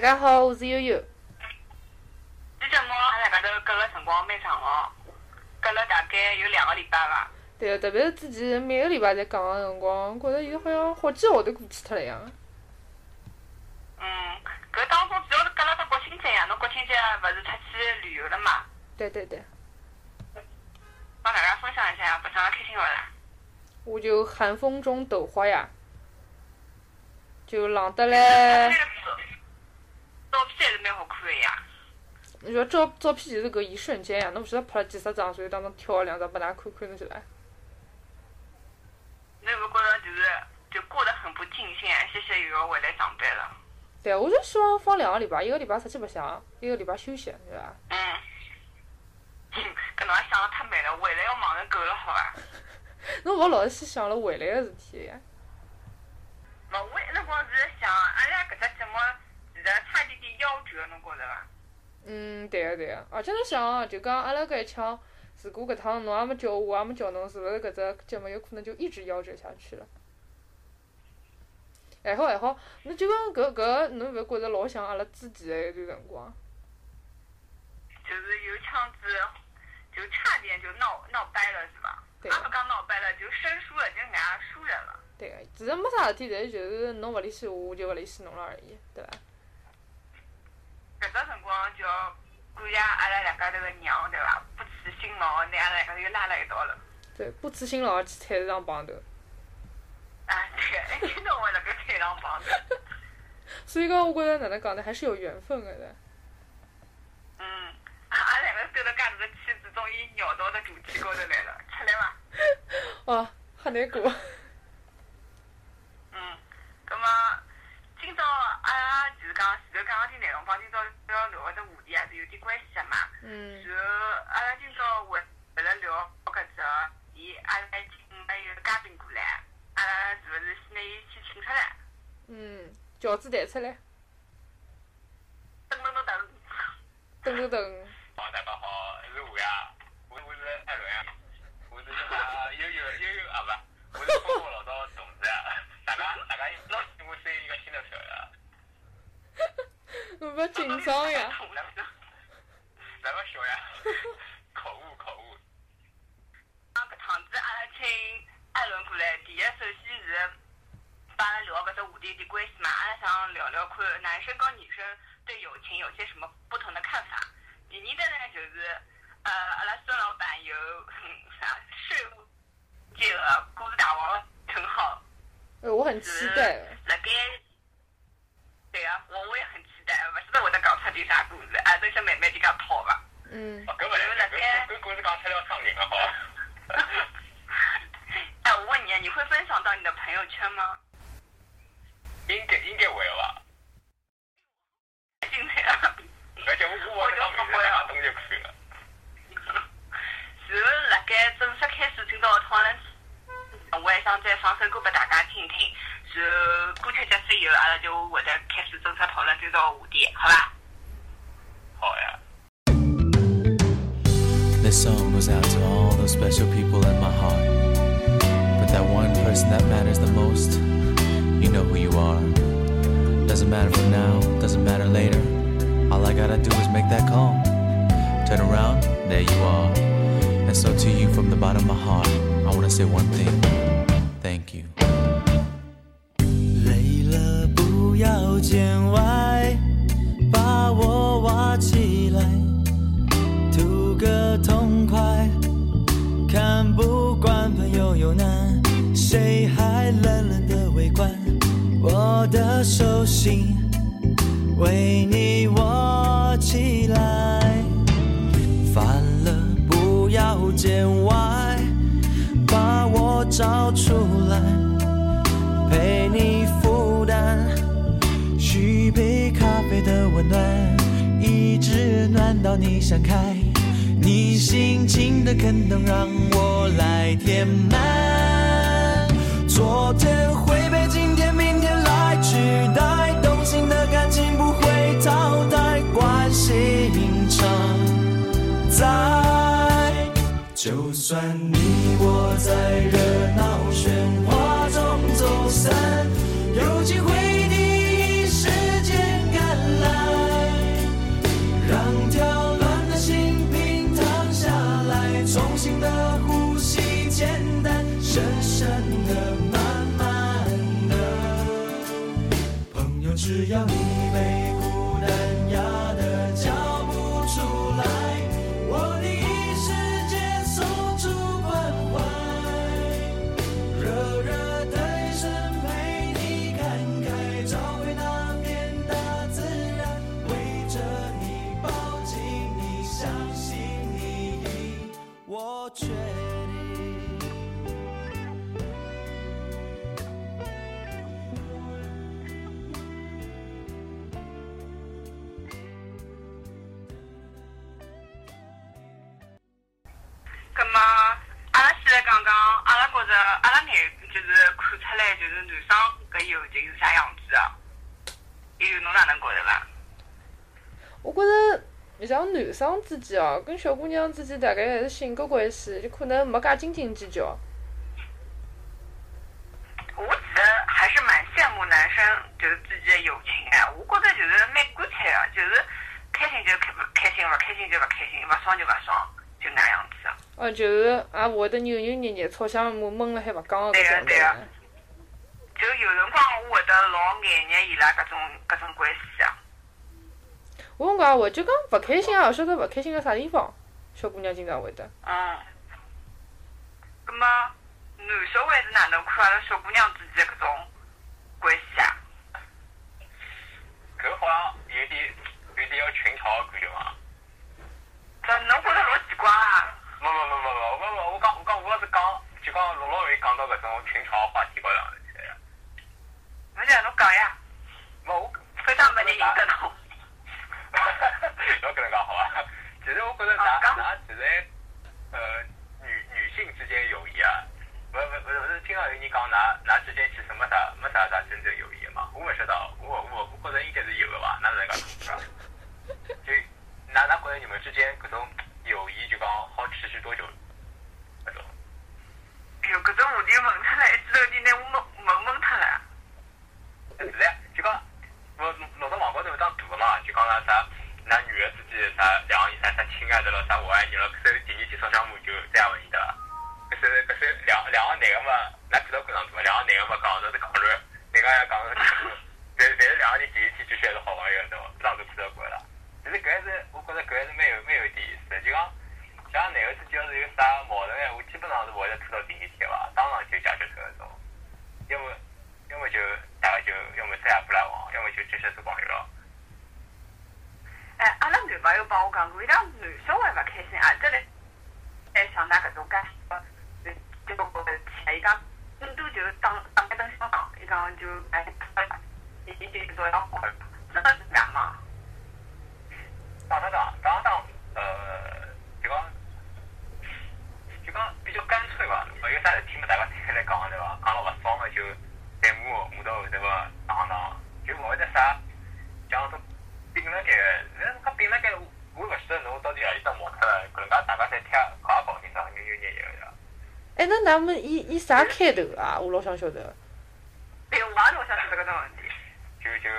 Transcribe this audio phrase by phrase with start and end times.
[0.00, 0.96] 大家好，我是悠悠。
[2.58, 4.88] 这节目阿拉搿头隔个辰光蛮长哦，
[5.60, 7.30] 隔了大概有两个礼拜伐。
[7.58, 12.18] 对个，特别是之前每个礼拜侪讲个辰光，觉着现在好像好几个号头过去脱了一样。
[13.98, 14.08] 嗯，
[14.72, 18.64] 搿当中主要是隔了只国庆节呀，侬国庆节勿是出去旅游了嘛？
[18.96, 19.44] 对对对，
[21.22, 23.06] 帮大家分享一下，白相了开心勿啦？
[23.84, 25.68] 我就寒风中抖花呀，
[27.46, 28.74] 就冷得那来。
[30.30, 31.62] 个照片还是蛮好看的呀。
[32.42, 37.22] 你说照照片就是搿一瞬间呀，侬勿晓得拍了几十张，所以当中挑了两张拨㑚看看得起来。
[39.42, 40.22] 侬有没有觉着就是
[40.70, 41.88] 就过得很不尽兴？
[42.12, 43.56] 歇歇又要回来上班了。
[44.02, 47.76] 对，我就希望放两个礼拜，一个礼拜出去白相，一个礼拜休息，对伐？
[47.90, 47.98] 嗯。
[49.96, 52.34] 搿侬也想得太美了，回来要忙着狗了，好伐？
[53.24, 55.20] 侬勿好老是去想了回来个事体呀。
[56.72, 58.92] 勿，我一直光是想，阿拉搿只节目
[60.06, 61.46] 点点夭折，侬觉着伐？
[62.06, 64.98] 嗯，对个对个，而且侬想哦，就讲阿拉搿一腔，
[65.42, 69.86] 如果搿趟侬也没叫我，也没叫侬，是勿是搿只节目有可能就一直夭折下去了？
[72.02, 76.32] 还好还好，侬就讲搿搿，侬勿觉着老像阿拉之前个一段辰光？
[78.08, 79.06] 就是有腔子，
[79.94, 82.02] 就差点就闹闹掰了，是伐？
[82.22, 84.98] 对也勿讲闹掰了，就生疏了，就人家输人了。
[85.18, 89.10] 对个，其实没啥事体，但是就是侬勿联系我，我就勿联系侬了而已，对伐？
[91.00, 92.16] 搿只辰光就要
[92.54, 94.42] 感谢阿拉两家头个娘，对伐？
[94.56, 96.78] 不辞辛劳，拿阿拉两家头又拉辣一道了。
[97.16, 98.92] 对，不辞辛劳去菜市场碰头，
[100.26, 102.76] 啊，对，一天到晚辣盖菜市场碰头。
[103.66, 105.94] 所以讲我觉着哪能讲呢，还是有缘分个的。
[107.38, 107.74] 嗯，
[108.10, 112.16] 阿拉两个兜了介大个圈子，终于绕到这主题高头来了，吃力伐？
[113.06, 114.02] 哦，很难过。
[116.12, 116.38] 嗯，
[116.84, 117.06] 葛么
[118.20, 118.32] 今朝
[118.64, 120.76] 阿拉就是讲前头讲个点内容，帮今朝
[121.08, 122.98] 要聊个只话题还是有点关系的嘛。
[123.22, 123.84] 嗯，然后
[124.28, 125.18] 阿拉今朝为
[125.56, 129.42] 为了聊搿只话题，阿拉请了一个嘉宾过来，
[129.72, 131.76] 阿拉是勿是先拿伊先请出来？
[132.28, 133.70] 嗯，饺子抬出来，
[135.70, 136.28] 噔噔噔噔。
[137.24, 137.86] 噔噔噔。
[138.16, 139.72] 好，大家好，是我呀，
[140.10, 141.06] 我我是艾伦呀，
[141.70, 143.40] 我是什么悠悠悠悠啊
[143.92, 148.30] 不，我是中国老早同事呀，大家大家老请我三一个新的票呀，
[150.20, 151.32] 侬勿要紧张呀。
[216.39, 217.45] all those special people in my heart.
[218.59, 220.59] But that one person that matters the most,
[221.41, 222.21] you know who you are.
[223.27, 225.21] Doesn't matter from now, doesn't matter later.
[225.91, 227.33] All I gotta do is make that call.
[228.27, 229.71] Turn around, there you are.
[230.47, 232.07] And so to you from the bottom of my heart,
[232.47, 233.41] I wanna say one thing.
[234.21, 234.63] Thank you.
[236.65, 238.98] 累了不要见外，
[272.50, 273.14] 到你想开，
[274.02, 279.08] 你心情的坑洞让我来填满。
[279.46, 282.34] 昨天会被今天、明天来取
[282.74, 286.90] 代，动心的感情不会淘汰，关系
[287.28, 287.48] 常
[288.68, 288.84] 在。
[290.56, 291.22] 就算
[291.52, 291.56] 你
[292.00, 292.52] 我在
[350.60, 350.78] 葛么，
[351.52, 352.34] 阿拉先来讲讲，
[352.66, 354.28] 阿拉觉着阿拉眼就是
[354.58, 355.74] 看出来，就是男生
[356.12, 358.14] 搿友情是啥样子的？
[358.58, 359.66] 悠悠侬哪能觉着伐？
[361.02, 361.22] 我觉
[361.98, 367.38] 着像男生之间哦，跟小姑娘之间大概还是性格关系，就可能没介斤斤计较。
[369.96, 372.04] 我其实还是蛮羡慕男生
[372.38, 375.64] 就是之间的友情的，我觉着就是蛮干脆的，就是
[376.12, 380.10] 开心就开不开心，勿开心就勿开心，勿爽就勿爽，就那样子的。
[380.36, 384.48] 哦，就是也会得扭扭捏捏，吵相骂，闷了还勿讲的搿种个对个的。
[385.58, 389.38] 就有辰光我会得老眼热伊拉搿种搿种关系啊。
[390.76, 393.50] 我讲，我就讲勿开心也勿晓得勿开心个啥地方，
[393.94, 394.84] 小姑娘经常会得。
[395.06, 395.38] 嗯。
[397.06, 397.26] 葛么，
[397.96, 400.46] 男小孩是哪能看阿拉小姑娘之间搿种
[401.38, 401.96] 关系啊？
[403.98, 405.08] 搿好像有点
[405.56, 406.92] 有点要群嘲的感觉嘛。
[408.28, 409.78] 这侬觉着老奇怪啊？
[410.00, 412.00] 没没没没没，我我我讲我讲我是讲
[412.42, 414.76] 就讲老老会讲到搿种群嘲话题高头
[415.06, 415.20] 去的。
[416.56, 417.36] 侬讲侬讲呀，
[418.04, 418.30] 没我
[418.66, 419.72] 非常没人认得侬。
[421.62, 422.44] 要搿能讲好伐？
[422.84, 424.20] 其实我觉着㑚啊讲㑚其实
[425.12, 425.42] 呃
[425.82, 427.44] 女女性之间友谊啊，
[427.92, 429.32] 勿勿勿是勿是经常有人讲㑚
[429.64, 432.10] 㑚之间其实没啥没啥啥真正友谊的嘛。
[432.12, 434.38] 我勿晓得，我我我觉着应该是有的伐？
[434.42, 435.18] 哪能介讲？
[436.26, 438.28] 就㑚㑚觉着你们之间搿种
[438.64, 439.26] 友谊就讲
[439.56, 440.24] 好持续多久？
[441.24, 441.42] 搿种？
[442.62, 445.80] 哎哟，搿种话题问出来，一记头就拿我懵懵懵脱了。
[447.00, 447.82] 是的，就讲，
[448.36, 450.66] 我弄到网高头有张图个嘛，就讲了啥，
[451.08, 456.14] 㑚女的之间啥两个人啥啥亲爱的了，啥我爱你了，搿首第二天早上嘛就再也勿认得了。
[456.70, 458.30] 搿首搿首两两个男个嘛，
[458.70, 459.42] 㑚看到搿张图嘛？
[459.42, 460.80] 两个男个嘛讲的是讲乱，
[461.12, 461.94] 另外也讲的是，
[462.56, 464.64] 但但是两个人第一天继续还是好朋友，对伐？
[464.78, 465.56] 搿张图看到过了。
[466.04, 468.60] 其实搿还是我觉着搿还是蛮有蛮有点意思的，就讲
[469.32, 474.04] 像男个之间要是有啥矛盾闲话，基本上是勿会得拖到第二天伐，当场就解决脱搿种。
[474.88, 475.10] 要么
[475.70, 475.98] 要么就
[476.40, 477.36] 大家就要么再也
[478.16, 479.06] 就继续做朋友了。
[480.98, 482.72] 哎，阿拉男朋友帮我讲过，伊拉男
[483.06, 484.16] 小孩勿开心啊，这里
[485.14, 485.96] 哎像㑚搿种介
[486.84, 486.90] 就
[487.26, 488.40] 就觉着气，伊讲
[488.78, 491.46] 顶多就打打一顿相打，伊讲就哎，
[492.46, 493.40] 伊伊就说要好，
[493.94, 494.76] 真的是这样吗？
[496.48, 497.30] 打打打打打，
[497.74, 498.48] 呃，
[498.82, 499.10] 就讲
[500.84, 503.98] 就讲比较干脆伐，没有啥事体嘛，大家摊开来讲对伐？
[504.04, 504.82] 讲了勿爽嘛就
[505.40, 507.36] 再骂骂到后头嘛，打打，
[507.66, 508.36] 就勿会得啥
[509.10, 509.40] 像种
[509.94, 516.34] 并辣盖个，那搿并辣盖，我我勿晓得侬到底何里搭冒出来，搿能介大家侪听讲也跑进啥扭扭捏捏个对伐？
[517.00, 519.00] 哎，那咱们以以啥开头啊？
[519.00, 519.74] 我老想晓得。
[520.68, 522.02] 对，我也老想晓得搿种问题。
[522.62, 522.90] 就就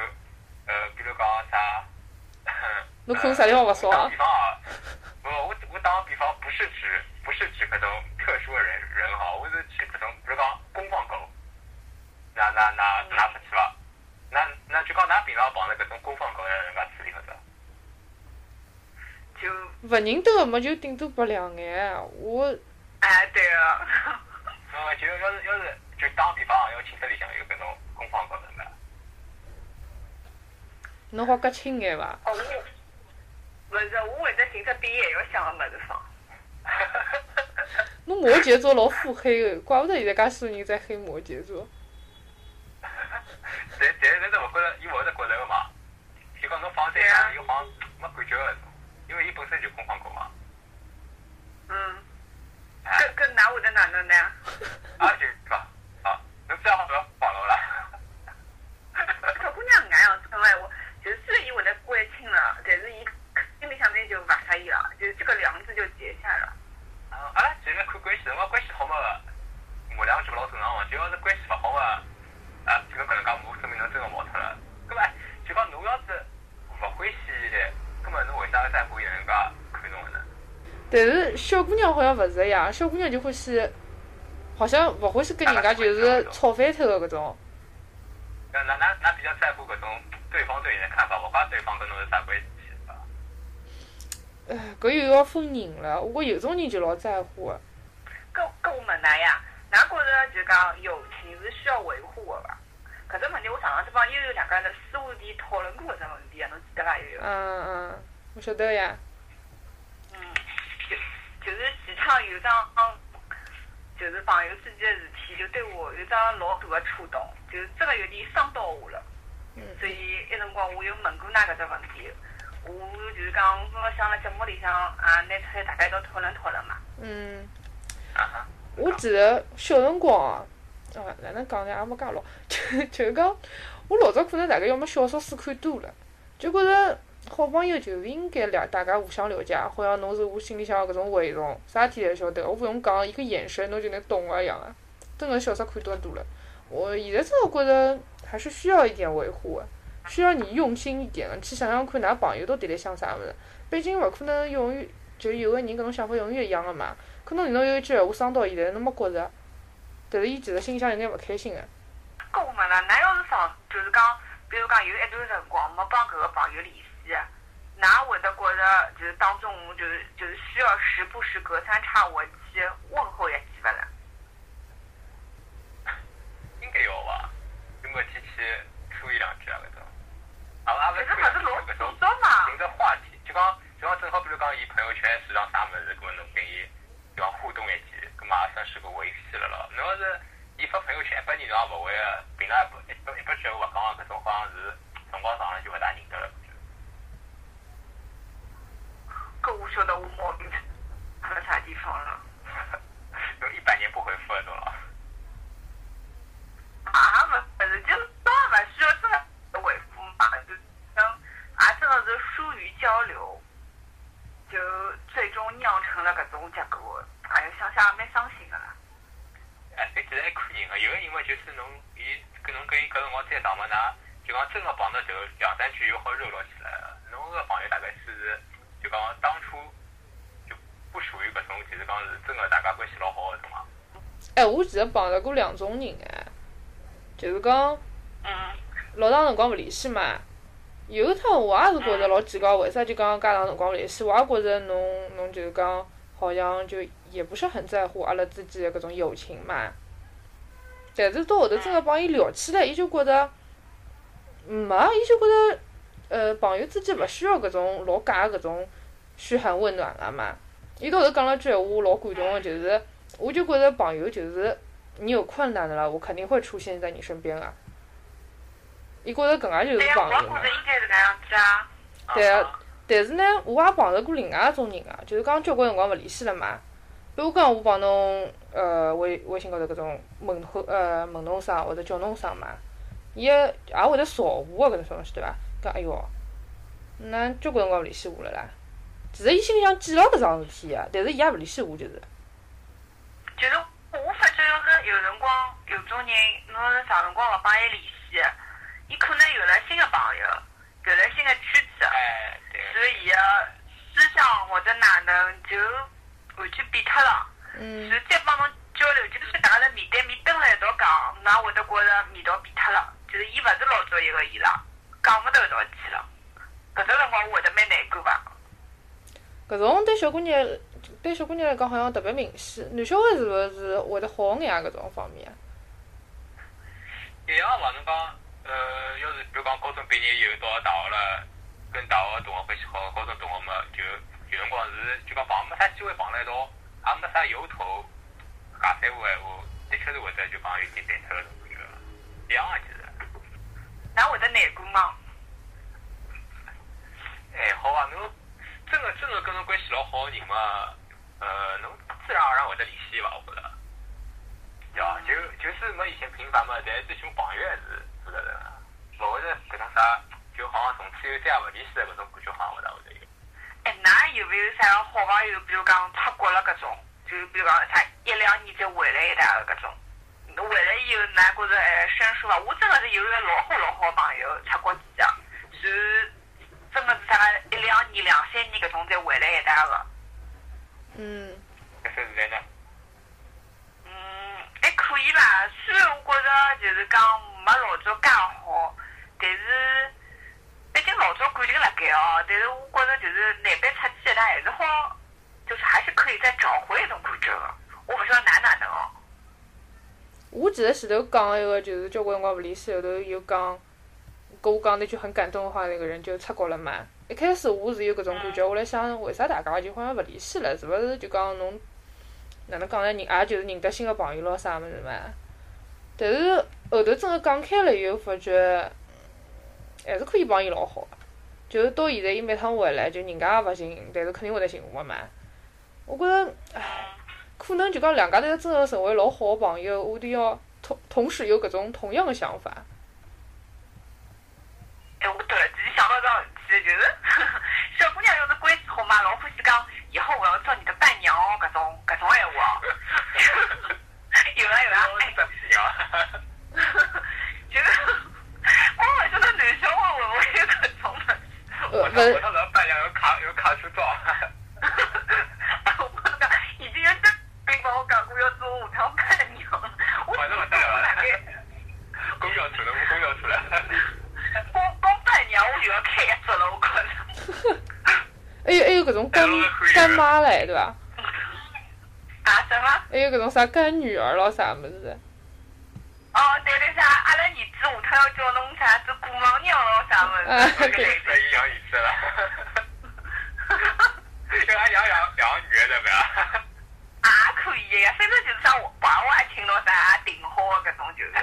[0.66, 1.86] 呃，比如讲啥？
[3.06, 4.58] 侬可能啥地方勿爽啊打比方啊，
[5.22, 11.14] 不，我我打个比方，不是指不是指搿种特殊的人人哈，我是指搿种，比如讲公放狗，
[12.34, 13.72] 那那那拿出去伐？
[14.32, 17.28] 那那就讲㑚平常碰着搿种公放狗，要人家处理法子？
[19.40, 19.48] 就
[19.90, 21.96] 勿认得个么，就顶多白两眼。
[22.18, 22.58] 我
[23.02, 23.88] 哎，对个。
[25.32, 28.66] 要是要是就打比方啊，要寝室里向有搿种公放狗的嘛，
[31.12, 32.18] 侬好讲清眼伐？
[32.26, 32.32] 哦，
[33.70, 36.02] 我勿是，我会得寻只比伊还要香个物事放。
[38.06, 41.68] 侬摩羯座老腹黑个，怪不得现在介许多人在黑摩羯座。
[42.82, 45.70] 但但但是勿觉着伊勿会得觉着个嘛，
[46.42, 47.66] 就讲侬放在家，又好像
[48.00, 48.56] 没感觉个，
[49.36, 50.32] 本身就空旷过嘛。
[51.70, 51.96] 嗯，
[52.84, 54.16] 哎，搿搿哪会得哪能呢？
[54.98, 55.58] 啊就讲
[56.04, 57.56] 啊，侬最好不要暴露了。
[59.42, 60.70] 小姑娘搿样子讲闲话，
[61.04, 63.06] 就是虽然伊会得关心了，但是伊
[63.60, 66.54] 心里向面就勿适意了，就是这个梁子就结下了。
[67.12, 67.72] 啊，阿拉就
[68.32, 68.96] 辰光关系好嘛，
[69.98, 70.88] 骂两句老正常嘛。
[70.90, 72.00] 就要是关系勿好嘛，
[72.64, 74.58] 啊，就跟搿能介骂，说明侬真个毛脱了。
[74.88, 75.04] 葛末
[75.46, 76.26] 就讲侬要是
[76.80, 77.18] 勿欢喜，
[78.02, 79.34] 葛末侬为啥要在乎伊能介
[79.74, 80.20] 看侬个呢？
[80.90, 83.70] 但是小姑娘好像勿是一样，小姑娘就欢喜，
[84.58, 87.38] 好像勿欢喜跟人家就是吵翻脱个搿种。
[88.54, 89.90] 那那那那比较在乎搿种
[90.32, 92.96] 对方对你的看法，勿怪对方跟侬是啥关系，是吧？
[94.52, 96.00] 唉，搿又要分人了。
[96.00, 97.54] 我觉有种人就老在乎个。
[97.54, 97.60] 搿
[98.34, 102.58] 搿我问㑚呀，㑚觉着就讲友情是需要维护的伐？
[103.10, 106.98] 搿只问题我上趟子帮悠悠两家头私下里讨论过搿只问题啊，侬记得伐？
[106.98, 107.20] 悠悠？
[107.22, 108.04] 嗯嗯，
[108.36, 108.96] 我晓得呀。
[110.14, 110.20] 嗯，
[110.90, 110.96] 就
[111.46, 112.70] 就是前趟有桩，
[114.00, 117.22] 就是朋友之间的事体，就对我有桩老大的触动，
[117.52, 119.04] 就是真的有点伤到我了。
[119.58, 122.10] 嗯所以一辰光我又问过㑚搿只问题，
[122.66, 126.78] 我就是讲，我想辣节目里向啊拿出来大家一道讨论讨论嘛。
[127.02, 127.46] 嗯，
[128.78, 130.46] 我记得小辰光啊，
[130.96, 131.72] 啊，哪能讲呢？
[131.72, 133.36] 也没介老，就就是讲，
[133.88, 135.94] 我老早可能大概要么小说书看多了，
[136.40, 136.98] 就觉着
[137.30, 144.68] 好朋友就是应该了大家互相了解，好像侬是我心里向搿种蛔虫，啥事体侪晓得，我勿用讲，一个眼神侬就能懂个一样个。
[145.18, 146.26] 真个小说看多多了，
[146.70, 149.66] 我现在真的觉着还是需要一点维护个，
[150.08, 153.36] 需要你用心一点个，去想想看，㑚朋友到底辣想啥物事。
[153.70, 154.88] 毕竟勿可能永远
[155.22, 156.96] 就有个人搿种想法永远一样个嘛。
[157.24, 159.32] 可能侬有一句闲话伤到伊，但是侬没觉着，
[160.10, 161.62] 但是伊其实心里向有眼勿开心个。
[162.34, 164.02] 搿我问了，㑚要是上，就是讲，
[164.50, 167.14] 比如讲有一段辰光没帮搿个朋友联系，
[167.80, 172.20] 㑚会得觉着就是当中就是就是需要时不时隔三差五
[172.52, 173.88] 去问候一记勿啦？
[176.62, 177.30] 应该要伐？
[177.84, 178.42] 有没有提起
[179.00, 179.62] 说一两句啊？
[179.62, 179.84] 搿种，
[180.66, 182.50] 啊啊勿可是是勿是老搿种复杂嘛？
[182.50, 186.70] 寻个话题，就讲就讲正好，比如讲伊朋友圈是张啥物事，搿么侬跟伊
[187.18, 189.68] 就讲互动一记，搿么也算是个维系了咯。
[189.76, 190.22] 侬要是
[190.58, 194.78] 伊发朋友圈一百年侬也勿会个，平常一百一不一百句闲话勿讲个，搿种好像是
[195.10, 196.30] 辰光长了就勿大认得了。
[199.42, 200.48] 搿我晓得我毛病
[201.24, 202.22] 出了啥地方了？
[203.42, 204.76] 侬一百年不回复搿种了。
[206.86, 207.88] 啊，勿勿是，就
[208.24, 209.10] 当然勿需要这
[209.58, 210.54] 个回复嘛，就
[210.94, 211.20] 能
[211.66, 213.42] 也真的是疏于交流，
[214.52, 214.60] 就
[215.14, 217.02] 最终酿成了搿种结果。
[217.24, 218.76] 哎呀，想想也蛮伤心的啦。
[219.78, 221.66] 哎，其实还看人个，有个人嘛就是侬
[221.96, 222.04] 伊
[222.44, 225.08] 跟侬跟伊搿辰光再打嘛，㑚就讲真个碰到头
[225.40, 226.98] 两三句又好热络起来了。
[227.10, 228.38] 侬个朋友大概是
[228.84, 229.58] 就讲当初
[230.50, 230.56] 就
[230.92, 233.64] 不属于搿种，就是讲是真个大家关系老好个种啊。
[234.36, 236.28] 哎，我其实碰着过两种人哎，
[237.18, 237.78] 就是讲
[238.24, 238.32] 嗯，
[238.96, 240.20] 老长辰光勿联系嘛。
[240.92, 244.04] 有一趟我也是觉着老奇怪，为啥就讲介长辰光联系？
[244.04, 245.88] 我也觉着侬侬就是讲
[246.20, 246.80] 好像就
[247.10, 249.72] 也不是很在乎阿拉之间的搿种友情嘛。
[250.94, 253.30] 但是到后头真个帮伊聊起来，伊就觉着
[254.46, 255.60] 没，伊就觉着
[256.10, 258.68] 呃朋友之间勿需要搿种老假搿种
[259.16, 260.36] 嘘寒问暖了嘛。
[260.82, 262.82] 伊到头讲了句闲话，老感动的，就是
[263.18, 264.58] 我就觉着朋友就是
[265.00, 267.54] 你有困难的了，我肯定会出现在你身边个。
[269.04, 270.50] 伊觉着搿能介就，是朋友嘛我也觉。
[270.50, 271.68] 着应该是搿样子啊。
[272.14, 276.60] 对啊，但是呢，我也碰着过另外一种人啊，就是讲交关辰光勿联系了嘛。
[277.16, 282.48] 比如讲，我帮侬呃微微信高头搿种问候呃问侬啥或者叫侬啥嘛，
[283.16, 285.36] 伊也也会得扫我个搿种东西对伐？
[285.62, 286.04] 讲哎哟，
[287.00, 288.46] 那交关辰光勿联系我了啦。
[289.14, 292.02] 其实伊心里向记牢搿桩事体个，但是伊也勿联系我就是。
[293.38, 293.56] 就是
[293.92, 296.08] 我发觉，要是有辰光有种人，
[296.48, 298.18] 侬是长辰光勿帮伊联系，
[298.92, 300.28] 伊可能有了新的朋友，
[300.86, 303.16] 有了新的圈子，哎，对所以伊个
[303.96, 305.56] 思想或者哪能就
[306.36, 307.26] 完全变脱了。
[307.58, 308.46] 嗯所以再帮侬
[308.76, 314.62] 交流，就是大家是面对面蹲辣一道讲，㑚会得觉着味道变脱了，就是伊勿是老早一个伊了，
[315.02, 316.06] 讲勿到一道去了。
[316.76, 318.22] 搿只辰光我会得蛮难过伐？
[319.50, 320.46] 搿种对小姑娘
[321.02, 325.32] 对小姑娘来讲好像特别明显，男小孩是勿是会得好眼啊搿种方面啊？
[327.28, 327.72] 一样伐？
[327.72, 331.28] 侬讲呃，要是比如讲高中毕业以后到了大学了，
[331.72, 333.84] 跟大学同学关系好，高中同学嘛，就
[334.30, 336.50] 有辰光是就讲碰没啥机会碰辣一道，
[336.88, 337.86] 也没啥由头
[338.62, 341.56] 讲三胡闲话，的确是会得就讲有点淡脱个感觉，
[342.30, 342.80] 一样个其实。
[343.96, 344.96] 那会得难过吗？
[347.34, 348.12] 哎，好啊，侬
[348.72, 350.74] 真个真个跟侬关系老好的人嘛，
[351.20, 351.72] 呃，侬
[352.08, 353.14] 自然而然会得联系吧？
[353.16, 353.52] 我觉着。
[354.74, 355.00] 对伐？
[355.02, 357.81] 就就是没以前频繁嘛，但是最起码朋友还是，
[359.62, 360.02] 勿会得搿种啥，
[360.38, 363.02] 就好像从此以后再也勿联系的搿种感觉，好像勿大会得有。
[363.64, 369.70] 哎，㑚有没有啥好朋友，比如讲出国了搿种，就比如讲啥一两年再回来一趟的搿种，
[370.50, 372.38] 回来以后㑚觉着哎生疏伐？
[372.40, 375.08] 我真的是有一个老好老好的朋友出国几趟，
[375.62, 376.12] 然
[376.74, 379.86] 真的是啥一两年、两三年搿种再回来一趟的。
[380.96, 381.38] 嗯，
[381.84, 382.38] 搿现在呢？
[383.86, 383.92] 嗯，
[384.62, 385.50] 还可以啦。
[385.66, 386.30] 虽然我觉着
[386.62, 387.02] 就是讲
[387.46, 388.76] 没老早介好，
[389.22, 389.92] 但是
[390.74, 392.26] 毕竟老早感情辣盖哦。
[392.28, 394.98] 但是我觉着就是难办出去一趟还是好，
[395.48, 397.54] 就是还是可以再找回一种感觉的。
[397.86, 398.90] 我不晓得哪哪能哦。
[400.32, 403.60] 我记得前头讲一个，就是交关辰光勿联系，后头又讲
[404.42, 406.86] 跟我讲那句很感动的话，那个人就出国了嘛。
[407.10, 410.58] 一开始我是有搿种感觉，我辣想为啥大家就好像勿联系了？
[410.58, 411.60] 是勿是就讲侬
[412.48, 412.88] 哪能讲呢？
[412.88, 414.92] 人也就是认得新个朋友咯啥物事嘛。
[415.98, 416.36] 但是
[416.72, 418.72] 后头真个讲开了以后，发觉
[419.86, 420.98] 还是可以帮伊老好个。
[421.50, 424.96] 就是到现在，伊每趟回来，就人家也勿寻，但是肯定会得寻我个嘛。
[425.86, 426.88] 我觉着，唉，
[427.38, 432.52] 可能就讲两家头真个成为老好个朋友，我都要同同时有搿种同样个想法。
[435.02, 436.30] 哎，我突然之间想到桩事
[436.62, 436.80] 体，就是
[437.78, 442.62] 小姑娘要是关系好嘛，老欢喜讲以后我要做你的伴娘哦，搿种搿种闲话。
[444.36, 445.14] 有啊有啊，哎。
[447.52, 447.66] 就是
[448.78, 451.18] 我勿晓得男小孩会勿会有搿种的。
[451.52, 453.82] 呃，我上我勿上老板娘有卡有卡出照，
[455.80, 457.12] 我讲已经有真
[457.46, 459.50] 兵帮我讲过要做下趟伴娘，
[460.06, 460.62] 我反正勿得了
[462.20, 463.42] 公交出了，公交出了。
[464.52, 466.90] 光光伴娘我就要开一只了，我觉着。
[468.44, 469.30] 还有还有搿种干
[469.74, 470.76] 干妈唻，对伐？
[472.24, 472.68] 啊什么？
[472.92, 475.00] 还有搿种啥干女儿咯啥物事。
[476.14, 477.28] 哦，对对啥，阿拉
[477.62, 480.54] 儿子下趟要叫侬啥子姑妈娘咯啥物啊事。
[480.58, 480.84] 这个在
[481.32, 481.88] 养椅子了，
[484.32, 486.44] 因为俺养养两个女的对吧？
[487.04, 491.14] 也可以的呀，反正就是啥娃娃亲咯啥订好的搿种就是，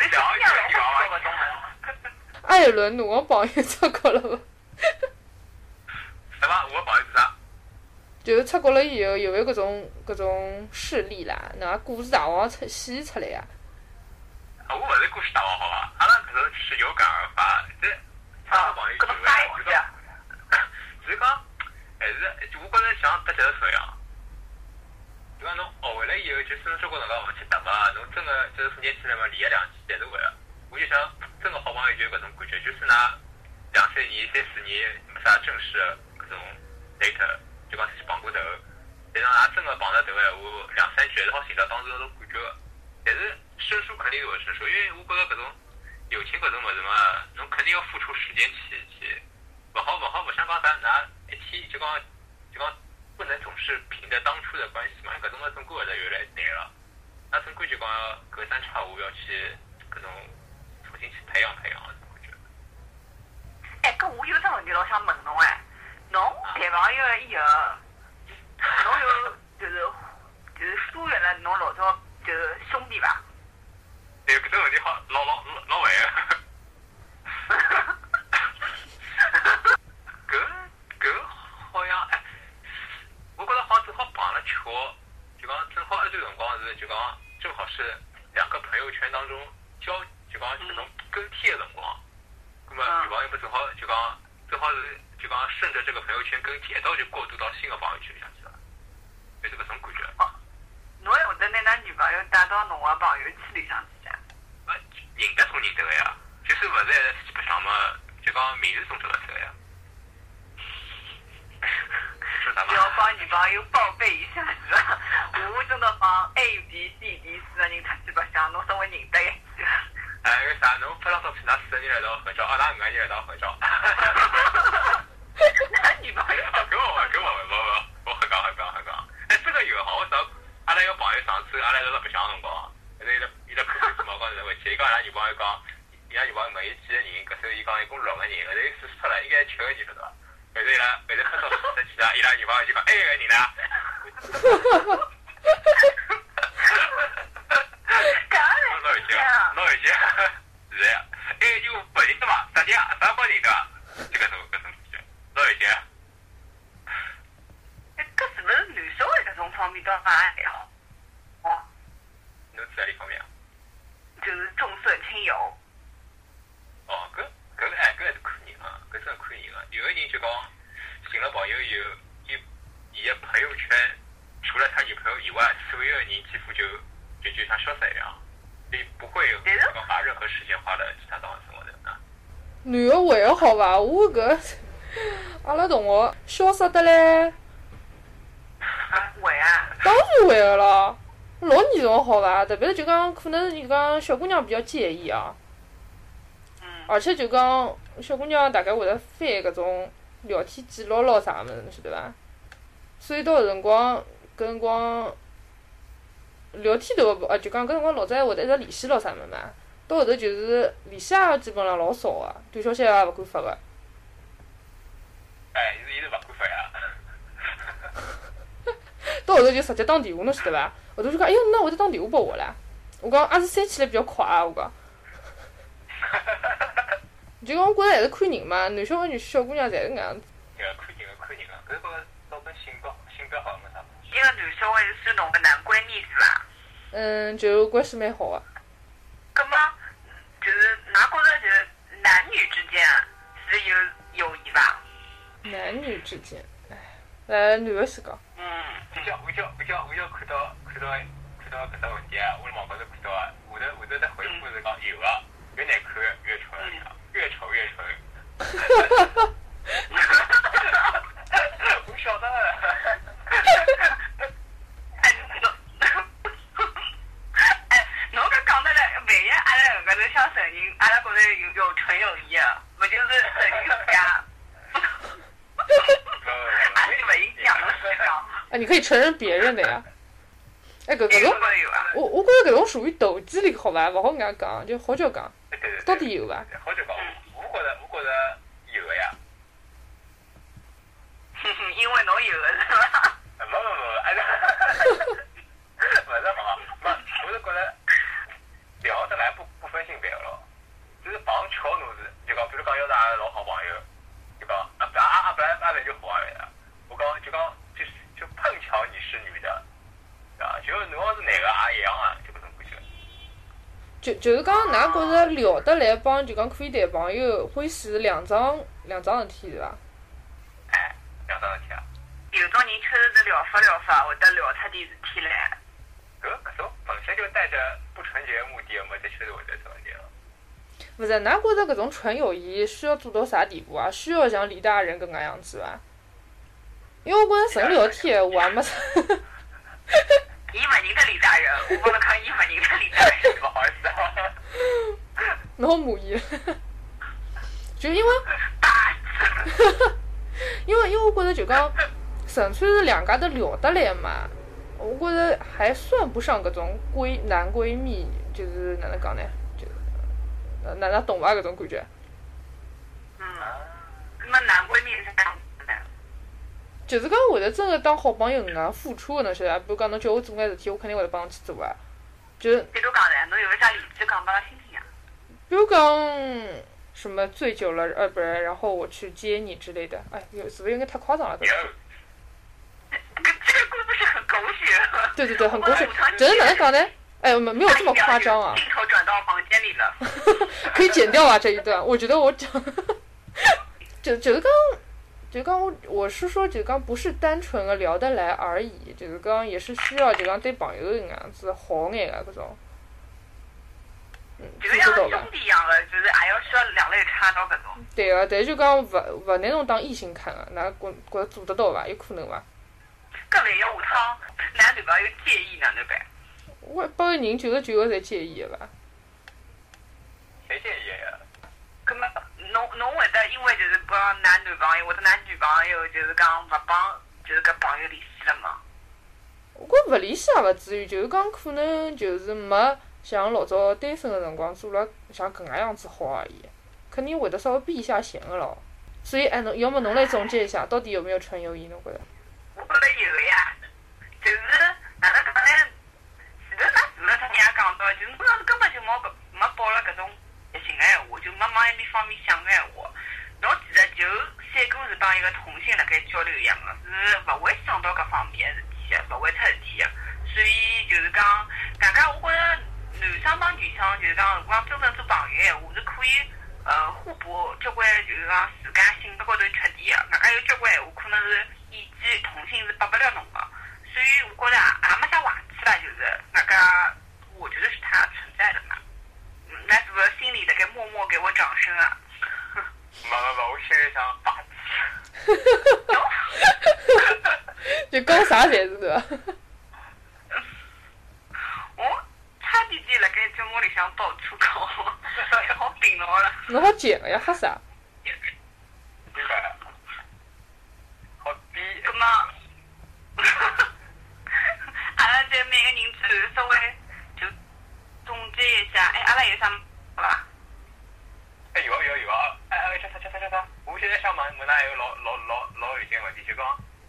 [0.00, 2.10] 就小姑娘老好做搿种的。
[2.48, 4.38] 艾伦，侬个朋友出国了伐？
[6.40, 6.54] 什么？
[6.74, 7.34] 我不好意思啊。
[8.22, 11.36] 就是出国了以后，有没有搿种搿种事例啦？
[11.60, 13.40] 侬也故事大王出显出来呀？
[13.40, 13.62] 啊
[14.74, 15.92] 我勿是故事大王好伐？
[15.98, 17.88] 阿拉搿种是有感而发，这
[18.50, 19.86] 啥朋友搿种啥意思啊？
[21.06, 21.28] 就是讲，
[22.00, 22.18] 还是
[22.50, 23.98] 就我觉着像搭脚踏车一样。
[25.38, 30.34] 就讲侬学会了以后，就算侬交关辰光勿去搭嘛，侬真个就是年轻人嘛，练一两期侪是会个。
[30.70, 30.98] 我就想，
[31.40, 33.14] 真个好朋友就有搿种感觉，就是拿
[33.74, 35.78] 两三年、三四年没啥正式
[36.18, 36.34] 搿种
[36.98, 37.38] date，
[37.70, 38.38] 就讲出去碰过头，
[39.14, 42.56] 但是㑚真个碰着头闲话，两三句还是好寻到当时那种感觉个。
[43.04, 45.44] 但是生疏肯定是会生疏，因为我觉着搿种
[46.08, 49.22] 友情搿种物事嘛，侬肯定要付出时间去去，
[49.74, 52.00] 勿好勿好勿想讲啥，㑚一天就讲
[52.52, 52.72] 就讲
[53.16, 56.70] 不能总是凭着当初的关系嘛，搿种物总归会得越来越淡了。
[57.30, 57.88] 那总归就讲
[58.30, 59.56] 隔三差五要去
[59.90, 60.10] 搿种
[60.86, 62.30] 重新去培养培养的种感觉。
[63.82, 65.60] 哎，搿我有只问题老想问侬哎，
[66.10, 66.22] 侬
[66.54, 67.44] 谈朋友以后，
[68.84, 69.80] 侬有就是
[70.58, 73.22] 就是疏远了侬老早就是兄弟吧？
[74.24, 76.38] 对，搿种问题好老老老老烦个。
[80.26, 80.32] 搿
[80.98, 81.22] 搿
[81.70, 82.24] 好像哎，
[83.36, 84.72] 我觉着好像正好碰了巧，
[85.38, 86.96] 就讲正好一段辰光是就讲
[87.40, 87.94] 正好是
[88.32, 89.46] 两个朋友圈当中
[89.80, 92.00] 交就讲搿种更替的辰光。
[92.70, 94.18] 那么女朋友不正好就讲
[94.50, 98.52] 正好是就讲顺着这个朋友圈更替，一道就过渡到新的朋友圈里向去了，
[99.42, 100.03] 就是搿种感觉。
[101.52, 104.18] 得拿㑚女朋友带到侬个朋友圈里向去啊？
[104.66, 104.76] 啊，
[105.16, 106.14] 认得总认得个呀，
[106.48, 107.70] 就是勿是一直出去白相嘛，
[108.24, 109.50] 就讲名字总叫得出个呀。
[112.74, 114.98] 要帮女朋友报备一下是吧？
[115.54, 119.64] 我真的帮 A、B、C、D 四个人出去白相，侬稍微认得一些。
[120.22, 120.76] 哎，因为啥？
[120.78, 123.58] 侬拍张照片，㑚四个人一道合照，阿拉五个人一道合照。
[125.34, 127.54] 㑚女朋友啊，搿我勿，搿我勿，勿
[128.06, 129.08] 勿，我瞎讲瞎讲瞎讲。
[129.28, 130.18] 哎，这个有好，我上
[130.74, 132.50] 阿拉一个朋友上次阿拉一道白相个辰光，
[132.98, 135.62] 伊拉伊拉伊拉看手机嘛，讲是回去，伊讲伊拉女朋友讲，
[136.10, 140.10] 伊拉女朋友问伊几个人，搿时候伊讲一共六个人，后头伊数错了，应该七个人晓得伐？
[140.10, 143.34] 后头伊拉后头拍照数得起来，伊拉女朋友就讲还有一个人呢。
[148.34, 148.34] 搿
[148.82, 149.14] 老有劲，
[149.54, 149.86] 老有劲，
[150.74, 151.06] 是的呀。
[151.38, 152.98] 哎，就勿认得嘛，啥人啊？
[152.98, 153.70] 啥帮人对伐？
[154.10, 154.98] 就搿种搿种感觉，
[155.36, 155.70] 老有劲。
[159.84, 160.70] 搿爱好，
[161.42, 161.60] 哦，
[162.54, 163.26] 侬指何里方面啊？
[164.24, 165.34] 就是重色轻友。
[166.86, 167.20] 哦，搿
[167.58, 169.60] 搿个哎，搿还是看人啊，搿真的看人啊。
[169.70, 170.30] 有个人就讲
[171.10, 171.20] 寻
[171.78, 171.84] 了
[172.28, 172.40] 朋友以后，
[172.92, 173.68] 伊伊个朋友圈
[174.42, 176.64] 除了他女朋友以外，所有的人几乎就
[177.22, 178.14] 就就像消失一样，
[178.70, 181.98] 所以不会有对的讲把任何时间花在其他地方什么的啊。
[182.64, 183.78] 男个还好伐？
[183.78, 184.38] 我搿
[185.44, 186.14] 阿拉同学？
[186.26, 187.28] 潇洒得来，
[188.60, 190.98] 啊，会啊，当然会个咯，
[191.40, 192.44] 老严重好伐？
[192.44, 195.34] 特别是就讲可能就讲小姑娘比较介意啊，
[196.62, 199.90] 嗯，而且就讲小姑娘大概会得翻搿种
[200.24, 202.12] 聊天记录咯啥物事，侬晓得伐？
[202.98, 203.96] 所以到辰光
[204.36, 205.12] 搿辰光
[206.52, 209.38] 聊天都勿，呃，就讲搿辰光老早还会得一直联系咯啥物事嘛。
[209.86, 213.58] 到后头就是联系也基本上老少个，短消息也勿敢发个。
[215.52, 216.70] 哎，伊是勿敢发呀。
[219.26, 220.72] 到后头就直接打电话，侬晓得伐？
[220.96, 222.54] 后头就讲，哎哟，那会得打电话拨我啦。
[223.02, 224.72] 我讲也是删起来比较快啊，我讲。
[227.44, 230.26] 就讲我觉着还是看人嘛，男小孩、女小姑娘侪是搿样子。
[230.56, 233.84] 搿个看人个看人个，搿个倒跟性格性格好没啥。
[234.02, 236.42] 一个男小孩是侬个男闺蜜是伐？
[236.92, 238.42] 嗯，就关系蛮好个。
[239.34, 239.56] 葛么，
[240.40, 241.68] 就是㑚觉着就是
[242.02, 242.82] 男女之间
[243.50, 243.76] 是有
[244.26, 244.80] 友谊伐？
[245.42, 246.76] 男女之间，哎，
[247.26, 248.18] 来男个先讲。
[248.38, 248.44] 嗯，
[248.94, 250.88] 我叫我叫我叫我叫看到看到
[251.42, 255.04] 看到搿只问题啊，我辣网高头看到啊，下头下头的回复是讲有个，
[255.56, 256.44] 越难看越丑，
[257.14, 257.74] 越丑越丑。
[261.86, 262.36] 我晓得了。
[265.00, 265.04] 哎，
[265.40, 265.48] 侬，
[267.68, 272.40] 哎，侬搿讲得来，万一阿拉搿头想承认，阿拉觉着有有纯友谊个，
[272.80, 273.96] 勿就是承认自家？
[276.74, 277.74] 阿拉就勿影响侬去
[278.04, 278.06] 讲，
[278.50, 279.80] 啊，你可以承认别人的呀。
[280.88, 281.32] 哎，搿搿种。
[281.94, 283.88] 我我觉着搿种属于投机里好伐？
[283.90, 285.84] 勿好搿样讲，就好叫讲，对对对。
[285.84, 286.44] 到底有伐？
[286.64, 286.96] 好就讲，
[287.34, 288.38] 我觉着我觉着
[288.72, 289.10] 有个呀。
[291.76, 293.18] 因为侬有个是伐？
[293.44, 294.14] 没没没，哎，
[296.06, 296.90] 勿是好伐？
[296.90, 296.90] 没，
[297.26, 297.74] 我是觉着
[298.82, 300.42] 聊得来不不分性别个咯，
[301.04, 303.74] 就是碰巧侬是就讲，比如讲要是阿拉老好朋友，
[304.40, 306.48] 就讲啊不啊啊本来阿拉就好朋友的，
[306.88, 309.50] 我讲就讲就是就碰巧你是女的，
[310.38, 312.76] 啊，就侬要是男个也一样啊，就搿种感觉。
[314.04, 319.74] 就就是讲，㑚觉着聊得来帮就讲可以谈朋友，欢喜是两桩两桩事体是伐？
[320.72, 320.94] 哎，
[321.26, 321.82] 两桩事体啊，
[322.32, 325.56] 有种人确实是聊法聊法，会得聊出点事体来。
[326.20, 327.56] 搿搿种本身就带着
[327.94, 330.04] 不纯洁目的的嘛，这确实会得这问题了。
[330.98, 333.90] 勿是，㑚觉着搿种纯友谊需要做到啥地步啊？
[333.90, 335.80] 需要像李大人搿能样子伐？
[337.04, 338.70] 因为我觉着纯聊天闲话也没啥。
[340.52, 343.43] 伊勿认得李大人，我帮侬讲，伊勿认得李大人。
[345.56, 345.68] 不好意思啊。
[345.68, 346.20] 侬好满意，
[347.78, 348.10] 就因为
[350.66, 351.70] 因为因为我觉着就讲，
[352.26, 354.28] 纯粹是两家头聊得来嘛，
[354.78, 359.22] 我觉着还算不上搿种闺男闺蜜，就是哪能讲呢？
[359.56, 359.66] 就
[360.64, 361.32] 呃哪哪懂伐？
[361.34, 361.84] 搿种感觉，
[363.18, 363.24] 嗯，
[364.18, 365.72] 那么男闺蜜是啥样子呢？
[366.86, 369.58] 就是讲会得真个当好朋友搿能介付出个，侬晓得伐？
[369.60, 371.70] 比如讲侬叫我做眼事体，我肯定会得帮侬去做啊。
[372.40, 374.53] 就是比如讲呢，侬有个啥例子讲拨阿拉听
[375.54, 375.78] 如讲
[376.92, 380.00] 什么醉酒了，呃，不是，然后我去接你之类的。
[380.10, 381.36] 哎，有是不是有点太夸张了？
[381.40, 384.64] 这这个故事很狗血。
[385.16, 385.88] 对对对，很狗血。
[386.16, 386.78] 真的哪能讲呢？
[387.20, 388.54] 哎，没没有这么夸张啊。
[388.56, 389.94] 镜头转到房间里了。
[390.74, 391.84] 可以剪掉啊这一段。
[391.84, 392.50] 我觉得我讲，
[394.02, 394.50] 就就是讲，
[395.30, 402.56] 就讲我我是说，就讲不是单纯的聊得来而已，就是讲也是需要就讲对朋友那样子好眼的这种。
[404.38, 405.30] 嗯，就是像兄？
[405.30, 407.84] 弟一样的，就是还要需要两肋插刀搿种。
[407.94, 411.86] 对个、但就讲勿勿拿侬当异性看个，㑚觉觉着做得到伐？
[411.86, 412.42] 有可能伐？
[413.30, 414.18] 搿万一下趟
[414.54, 416.00] 男男朋友介意哪能办？
[416.60, 418.68] 我八个人九十九个侪介意个伐？
[420.48, 421.18] 谁介意呀？
[421.84, 422.06] 葛么
[422.52, 428.58] 侬侬会得因为就是帮㑚男朋友或者男女朋友就是讲勿帮就是搿朋友联系了吗？
[429.54, 432.56] 我觉着勿联系也勿至于，就是讲可能就是没
[433.04, 436.42] 像老早单身个辰光做了像搿能样子好而已，
[436.90, 438.56] 肯定会得稍微避一下嫌个咯。
[439.04, 441.68] 所以，哎，侬要么侬来总结一下，到底有没有纯友谊？
[441.68, 442.00] 侬觉着？
[442.56, 443.52] 我觉着有呀，
[444.24, 444.38] 就是
[444.96, 445.68] 哪能讲呢？
[446.48, 450.08] 前头㑚除了他人也讲到，就是侬要是根本就没搿没抱了搿种
[450.54, 452.88] 热情个闲话，就没往埃面方面想个闲话，
[453.42, 454.08] 侬其实就
[454.56, 459.14] 三哥是帮一个同性辣盖交流一样个，是勿会想到搿方面个事体个。
[459.14, 459.84] 勿会出事体的。
[460.32, 461.22] 所以就是讲，
[461.78, 462.58] 大家我觉着
[463.00, 466.08] 男生帮女生就是讲，如果真正做朋友闲话，是可以
[466.64, 470.18] 呃互补交关就是讲自家性格高头缺点的。
[470.18, 473.40] 外加有交关闲话可能是意见同性是帮不了侬的。
[473.92, 474.06] 所以
[474.38, 476.02] 我觉着也没啥坏处啦，就是
[476.34, 476.94] 外加
[477.36, 478.76] 我觉得是它存在的嘛。
[479.66, 481.96] 那是不是心里在给默默给我掌声啊？
[482.54, 484.46] 没没没，我心里想霸气。
[487.90, 489.02] 就讲啥侪是对伐？
[491.76, 492.04] 我
[492.54, 494.48] 差点点辣盖节目里向到处讲，
[495.42, 496.32] 也 好顶牢了。
[496.48, 497.60] 侬好贱个呀，吓啥？
[498.04, 498.14] 明
[499.26, 499.56] 白？
[501.18, 501.60] 好逼。
[501.82, 502.06] 葛么，
[504.96, 506.56] 阿拉再每个人最后稍微
[507.16, 507.26] 就
[508.06, 509.50] 总结一下，哎，阿拉有啥
[509.96, 510.24] 好伐？
[511.54, 512.36] 哎，有啊有啊有啊！
[512.50, 513.44] 哎哎，叫啥叫啥叫啥？
[513.64, 516.44] 我现在想问问㑚一个老老老老有劲个问题，就讲，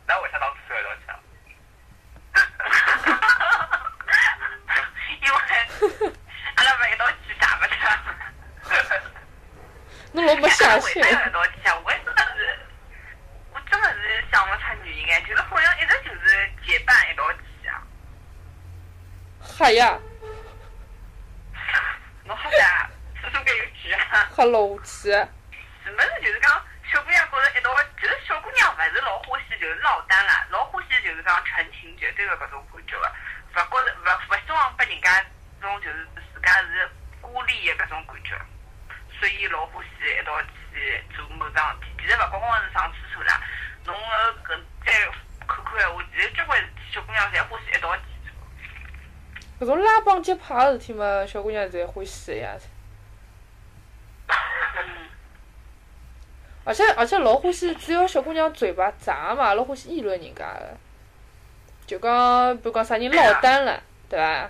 [0.07, 1.19] 㑚为啥当初走一道去啊？
[5.21, 5.35] 因为
[6.55, 7.73] 阿拉勿一道去啥勿得。
[10.13, 11.03] 侬老没下限为。
[11.03, 11.75] 啥要一道去啊？
[11.83, 12.59] 我真的是，
[13.53, 17.83] 我真的是想不出原因哎，就是好像一直就是结伴一道去啊。
[19.41, 19.99] 吓呀，
[22.23, 22.89] 侬好啥？
[23.21, 24.29] 叔叔搿有句啊。
[24.35, 25.09] 吓老气。
[25.83, 26.51] 什么是就是讲
[26.91, 33.11] 小姑娘觉着一道，就是小姑娘勿是老欢喜就是落单啦，老欢喜就是讲纯情绝对的搿种感觉个，
[33.53, 35.23] 勿觉着勿勿希望拨人家
[35.61, 36.89] 这种就是自家是
[37.21, 38.39] 孤立的搿种感觉，
[39.19, 40.41] 所以老欢喜一道
[40.73, 41.87] 去做某桩事体。
[42.01, 43.41] 其实勿光光是上厕所啦，
[43.85, 44.91] 侬呃搿再
[45.47, 48.29] 看看闲话，其实交关事体小姑娘侪欢喜一道去做。
[49.65, 52.55] 搿种拉帮结派的事体嘛，小姑娘侪欢喜个呀。
[54.27, 55.09] 嗯，
[56.63, 60.77] 而且而且老欢喜，只要小姑娘嘴巴杂嘛，老欢喜议论人家个。
[61.87, 64.47] 就讲，比如讲啥人落单了，对伐？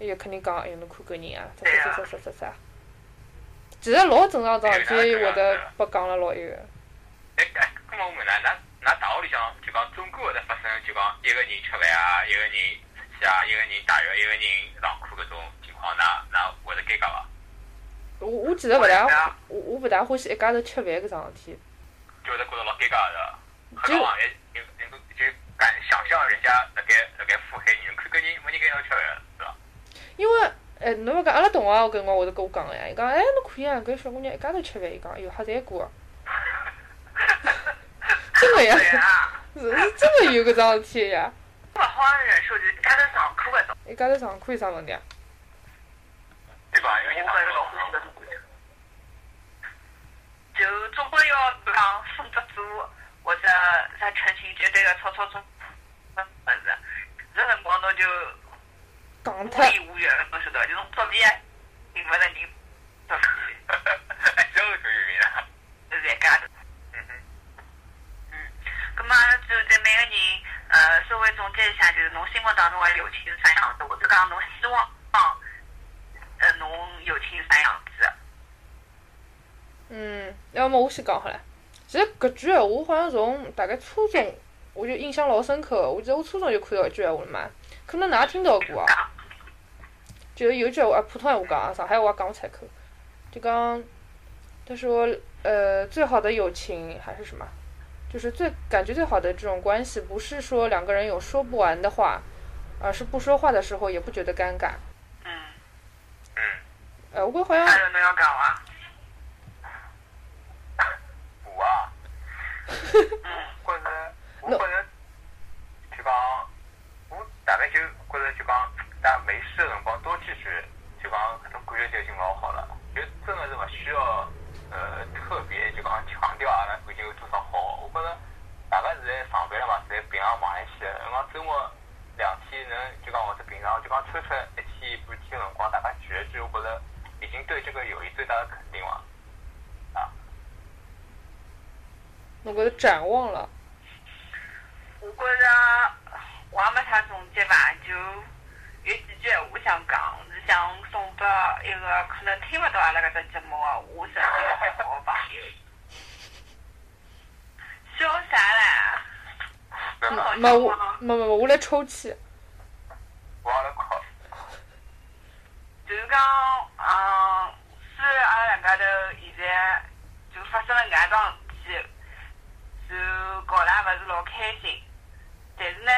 [0.00, 2.52] 伊就肯定讲，哎哟，侬看搿人啊，啥啥啥啥啥啥。
[3.80, 6.52] 其实老正常桩事体，会得被讲了老一个。
[7.36, 7.44] 哎
[7.96, 8.50] 么我问㑚，㑚
[8.82, 12.50] 㑚大学里向就讲总归会得发生就讲一个人吃饭啊，一个人
[13.16, 14.38] 出去啊，一个人打药，一个人
[14.80, 16.00] 上课搿种情况，㑚
[16.32, 17.26] 㑚会得尴尬伐？
[18.20, 21.58] 我我其实勿大，我我勿大欢喜一家头吃饭搿桩事体。
[22.24, 23.34] 就会得觉着老尴尬的，
[23.76, 25.24] 很多行业就能够就
[25.56, 28.98] 敢想象人家辣盖辣盖腹黑你，看搿人没人跟伊吃饭，
[29.38, 29.54] 是伐？
[30.16, 30.50] 因为，
[30.80, 35.88] 哎，侬勿讲阿拉同学搿辰光会得跟我讲个呀，伊讲，哎，侬可以啊，搿小姑娘一家头吃饭，伊讲，哎哟，吓残过。
[38.34, 38.76] 真个呀，
[39.54, 41.32] 是是真个有搿桩事体呀。
[41.76, 43.76] 勿好忍受就是家头上课搿种。
[43.86, 45.00] 一家头上课有啥问题啊？
[46.72, 47.00] 对伐？
[47.02, 48.40] 因为你上我搿是老欢喜搿种感觉。
[50.58, 52.90] 就总归要比如讲分着做，
[53.22, 53.46] 或者
[54.00, 55.38] 啥成群结队的吵吵吵，
[56.14, 56.72] 么子，
[57.34, 60.66] 搿辰光侬就无讲脱，言无语了，侬晓得伐？
[60.66, 61.18] 就侬作弊，
[61.94, 62.34] 寻勿着人
[63.06, 63.24] 作弊，
[64.36, 65.46] 哎，这个可以明啊。
[65.90, 66.46] 就是一家头。
[66.92, 67.10] 嗯哼。
[68.32, 68.34] 嗯，
[68.96, 70.06] 咁么阿拉最后再每个人
[71.46, 74.90] 总结一下，就是侬心目当中的友情是啥样子，或者讲侬希望
[76.38, 76.68] 呃侬
[77.04, 78.08] 友情是啥样子。
[79.90, 81.40] 嗯，要么我先讲好了。
[81.86, 84.34] 其实搿句闲话我好像从大概初中
[84.74, 85.88] 我就印象老深刻的。
[85.88, 87.48] 我记得我初中就看到一句闲话了嘛，
[87.86, 89.08] 可能㑚听到过啊。
[90.34, 92.66] 就是有一句闲话，啊普通闲话讲啊，上海话讲勿出口。
[93.30, 93.84] 就讲，
[94.66, 95.08] 他说，
[95.44, 97.46] 呃，最好的友情还是什么？
[98.16, 102.22] 就是最感觉最好的这种关系，不是说两个人有说不完的话，
[102.80, 104.70] 而是不说话的时候也不觉得尴尬。
[105.22, 105.30] 嗯，
[106.34, 106.42] 嗯，
[107.12, 107.66] 呃，我好像？
[107.66, 107.68] 我
[111.62, 111.92] 啊，
[112.66, 112.72] 嗯
[113.66, 114.84] 觉着，我觉着，
[115.94, 116.10] 就讲，
[117.10, 120.48] 我大概就觉着就讲，大没事的辰光多继续，
[121.02, 124.26] 就讲搿种感觉就已经老好了，就真的是勿需要，
[124.70, 127.76] 呃，特别就讲强调阿拉感情有多少好。
[127.92, 128.18] 我觉着
[128.68, 131.70] 大家现在上班了嘛，现在平常忙一些，辰光周末
[132.18, 132.76] 两天能
[133.06, 136.82] 就讲或者平常就讲抽出一天半天的辰光，大家聚一聚，我觉着
[137.22, 139.02] 已经对这个友谊最大的肯定了。
[139.94, 140.12] 啊，
[142.44, 143.48] 我觉得展望了。
[145.00, 145.44] 我觉着
[146.50, 147.54] 我也没啥总结吧，
[147.86, 147.92] 就
[148.84, 151.24] 有几句闲话想讲，是想送给
[151.68, 154.24] 一个可能听勿到阿拉搿只节目的我身边
[154.78, 155.42] 的好朋友。
[157.98, 159.02] 笑啥啦？
[160.36, 162.14] 没我，没没没，我来抽气。
[174.46, 174.80] 开心，
[175.58, 175.90] 但是呢，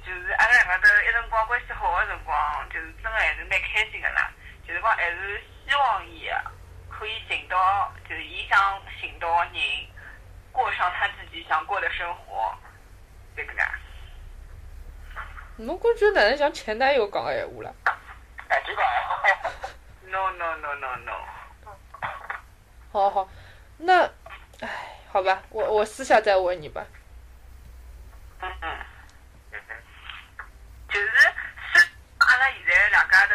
[0.00, 4.32] 就是阿拉两个都一辰光关系好的辰光，就是真的还是蛮开心的啦。
[4.66, 6.40] 就是讲还是希望伊啊
[6.88, 9.52] 可以寻到，就是伊想寻到个人，
[10.50, 12.56] 过上他自己想过的生活。
[13.36, 13.62] 这个呢？
[15.58, 17.70] 侬感觉哪能像前男友讲的闲话啦？
[18.48, 18.82] 哎，谁讲？
[20.08, 21.12] No no no no no。
[22.92, 23.28] 好好，
[23.76, 24.04] 那，
[24.60, 24.68] 哎，
[25.12, 26.82] 好吧，我我私下再问你吧。
[28.46, 28.86] 嗯嗯，
[29.52, 29.74] 嗯哼，
[30.88, 31.08] 就是
[31.74, 33.34] 是阿拉现在两家头，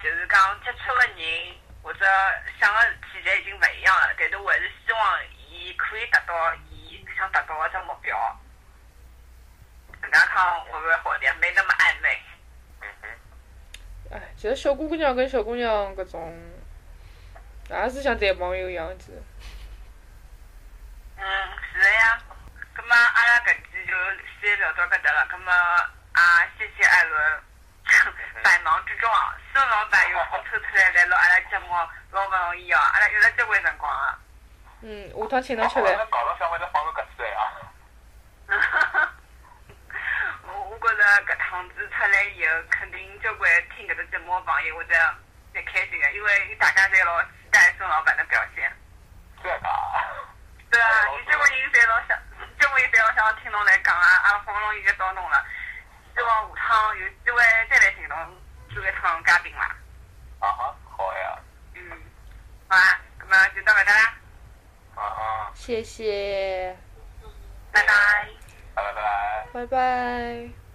[0.00, 2.04] 就是讲接触的人或者
[2.60, 8.40] 想的事体侪已经勿一样了，但是我还是希望伊可以达到伊想达到的只目标。
[10.02, 11.34] 人家看会勿会好点？
[11.38, 12.22] 没那么暧昧。
[12.82, 13.08] 嗯哼，
[14.12, 16.32] 唉，其实小姑娘跟小姑娘搿种，
[17.70, 19.20] 也是像谈朋友一样子。
[21.16, 21.24] 嗯，
[21.72, 22.22] 是的呀。
[22.74, 23.92] 葛末阿拉搿期就
[24.40, 25.26] 先聊到搿搭了。
[25.30, 26.20] 葛么啊，
[26.58, 27.42] 谢谢艾伦。
[28.42, 31.68] 百忙之中啊，孙老板有空抽出来来录阿拉节目，
[32.10, 32.78] 老勿容易哦。
[32.78, 34.18] 阿拉约了交关辰光啊。
[34.82, 36.06] 嗯，下趟请侬吃我饭。
[36.10, 37.38] 搞了放个搿次呀。
[40.42, 45.14] 我我觉着搿趟子出来以后，肯定交关听搿只节目的朋友会得
[45.54, 48.70] 蛮开心的，因为大家侪老期待孙老板的表现。
[49.42, 49.60] 这个，
[50.70, 52.18] 对啊，有交关人侪老想，
[52.76, 55.44] 交关人侪老想听侬来讲啊，阿拉好不容易约到侬了，
[56.14, 58.16] 希望下趟有机会再来请侬
[58.68, 59.74] 做一趟嘉宾啦。
[60.40, 61.38] 啊哈，好呀，
[61.74, 61.90] 嗯，
[62.68, 64.14] 好啊，那么就到搿搭啦，
[64.96, 66.76] 啊哈，谢谢，
[67.72, 68.28] 拜拜。
[68.74, 70.65] 拜拜拜拜。